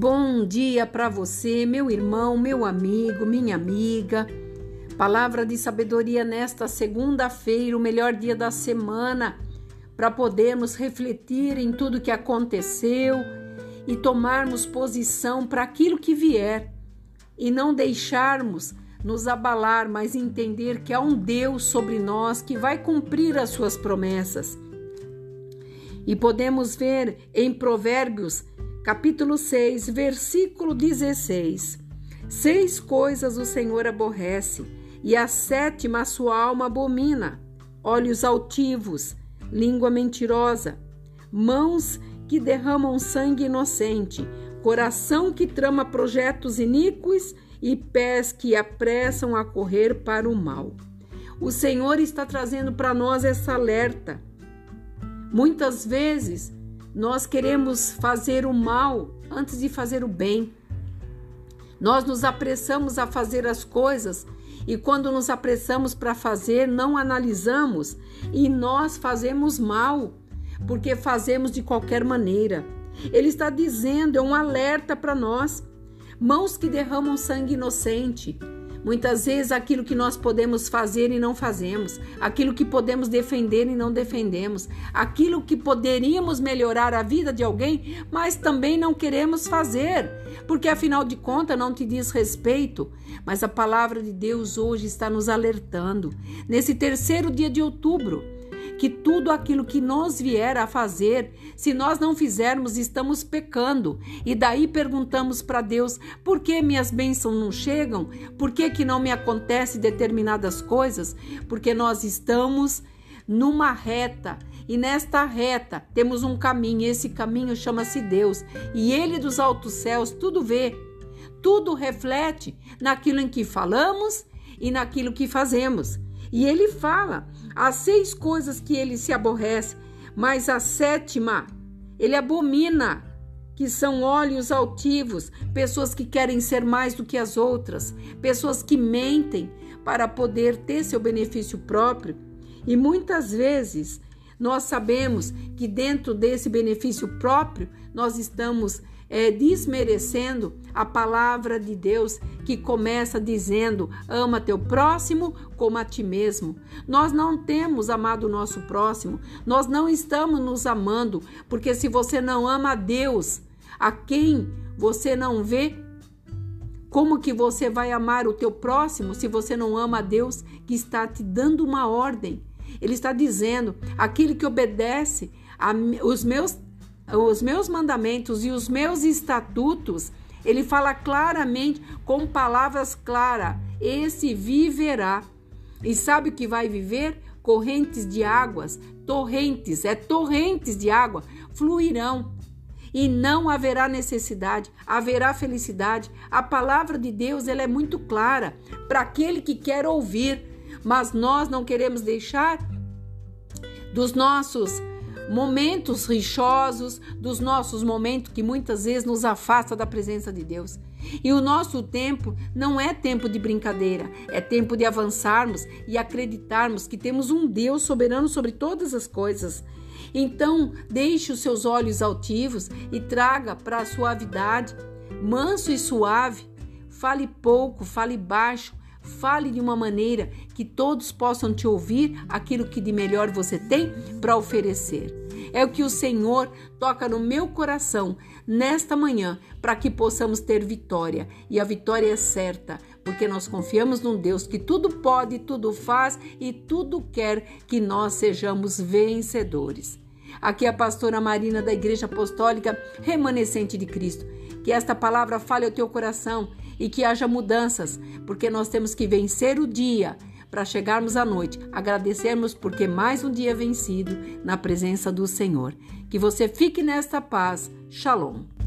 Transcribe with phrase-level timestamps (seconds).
[0.00, 4.26] bom dia para você, meu irmão, meu amigo, minha amiga.
[4.96, 9.38] Palavra de sabedoria nesta segunda-feira, o melhor dia da semana,
[9.94, 13.16] para podermos refletir em tudo que aconteceu
[13.86, 16.72] e tomarmos posição para aquilo que vier
[17.36, 18.72] e não deixarmos
[19.04, 23.76] nos abalar, mas entender que há um Deus sobre nós que vai cumprir as suas
[23.76, 24.58] promessas.
[26.06, 28.44] E podemos ver em Provérbios
[28.82, 31.78] capítulo 6, versículo 16.
[32.28, 34.64] Seis coisas o Senhor aborrece,
[35.02, 37.40] e a sétima a sua alma abomina:
[37.82, 39.16] olhos altivos,
[39.52, 40.78] língua mentirosa,
[41.30, 44.26] mãos que derramam sangue inocente,
[44.62, 50.74] coração que trama projetos iníquos e pés que apressam a correr para o mal.
[51.40, 54.22] O Senhor está trazendo para nós essa alerta.
[55.32, 56.52] Muitas vezes
[56.94, 60.52] nós queremos fazer o mal antes de fazer o bem.
[61.80, 64.26] Nós nos apressamos a fazer as coisas
[64.66, 67.96] e quando nos apressamos para fazer, não analisamos
[68.32, 70.14] e nós fazemos mal,
[70.66, 72.64] porque fazemos de qualquer maneira.
[73.12, 75.66] Ele está dizendo, é um alerta para nós.
[76.18, 78.38] Mãos que derramam sangue inocente,
[78.84, 83.76] Muitas vezes aquilo que nós podemos fazer e não fazemos, aquilo que podemos defender e
[83.76, 90.10] não defendemos, aquilo que poderíamos melhorar a vida de alguém, mas também não queremos fazer,
[90.46, 92.90] porque afinal de contas não te diz respeito.
[93.24, 96.14] Mas a palavra de Deus hoje está nos alertando.
[96.48, 98.24] Nesse terceiro dia de outubro,
[98.80, 104.00] que tudo aquilo que nos vier a fazer, se nós não fizermos, estamos pecando.
[104.24, 108.08] E daí perguntamos para Deus: por que minhas bênçãos não chegam?
[108.38, 111.14] Por que, que não me acontece determinadas coisas?
[111.46, 112.82] Porque nós estamos
[113.28, 114.38] numa reta.
[114.66, 118.42] E nesta reta temos um caminho, esse caminho chama-se Deus.
[118.74, 120.74] E Ele dos altos céus tudo vê,
[121.42, 124.24] tudo reflete naquilo em que falamos
[124.58, 126.00] e naquilo que fazemos.
[126.32, 129.76] E ele fala: há seis coisas que ele se aborrece,
[130.14, 131.46] mas a sétima
[131.98, 133.04] ele abomina,
[133.54, 138.76] que são olhos altivos, pessoas que querem ser mais do que as outras, pessoas que
[138.76, 139.52] mentem
[139.84, 142.16] para poder ter seu benefício próprio.
[142.66, 144.00] E muitas vezes
[144.38, 152.20] nós sabemos que dentro desse benefício próprio nós estamos é, desmerecendo a palavra de Deus
[152.44, 156.56] que começa dizendo: ama teu próximo como a ti mesmo.
[156.86, 162.20] Nós não temos amado o nosso próximo, nós não estamos nos amando, porque se você
[162.20, 163.42] não ama a Deus,
[163.78, 164.48] a quem
[164.78, 165.76] você não vê,
[166.88, 170.74] como que você vai amar o teu próximo se você não ama a Deus que
[170.74, 172.42] está te dando uma ordem?
[172.80, 175.72] Ele está dizendo: aquele que obedece a,
[176.04, 176.56] os meus
[177.12, 180.12] os meus mandamentos e os meus estatutos,
[180.44, 185.22] ele fala claramente, com palavras claras: esse viverá.
[185.82, 187.22] E sabe o que vai viver?
[187.42, 191.22] Correntes de águas, torrentes, é torrentes de água,
[191.54, 192.32] fluirão.
[192.92, 196.10] E não haverá necessidade, haverá felicidade.
[196.30, 198.56] A palavra de Deus ela é muito clara
[198.88, 200.44] para aquele que quer ouvir,
[200.84, 202.58] mas nós não queremos deixar
[203.94, 204.82] dos nossos
[205.30, 210.76] momentos rixosos, dos nossos momentos que muitas vezes nos afasta da presença de Deus.
[211.22, 216.88] E o nosso tempo não é tempo de brincadeira, é tempo de avançarmos e acreditarmos
[216.88, 219.62] que temos um Deus soberano sobre todas as coisas.
[220.12, 224.74] Então, deixe os seus olhos altivos e traga para a suavidade,
[225.22, 226.50] manso e suave.
[226.88, 232.80] Fale pouco, fale baixo, Fale de uma maneira que todos possam te ouvir aquilo que
[232.80, 235.20] de melhor você tem para oferecer.
[235.52, 238.16] É o que o Senhor toca no meu coração
[238.46, 241.28] nesta manhã para que possamos ter vitória.
[241.48, 246.18] E a vitória é certa, porque nós confiamos num Deus que tudo pode, tudo faz
[246.38, 249.98] e tudo quer que nós sejamos vencedores.
[250.40, 254.24] Aqui é a pastora Marina da Igreja Apostólica Remanescente de Cristo.
[254.62, 259.06] Que esta palavra fale ao teu coração e que haja mudanças, porque nós temos que
[259.06, 260.16] vencer o dia
[260.50, 265.74] para chegarmos à noite, agradecermos porque mais um dia vencido na presença do Senhor.
[266.08, 267.70] Que você fique nesta paz.
[267.88, 268.59] Shalom.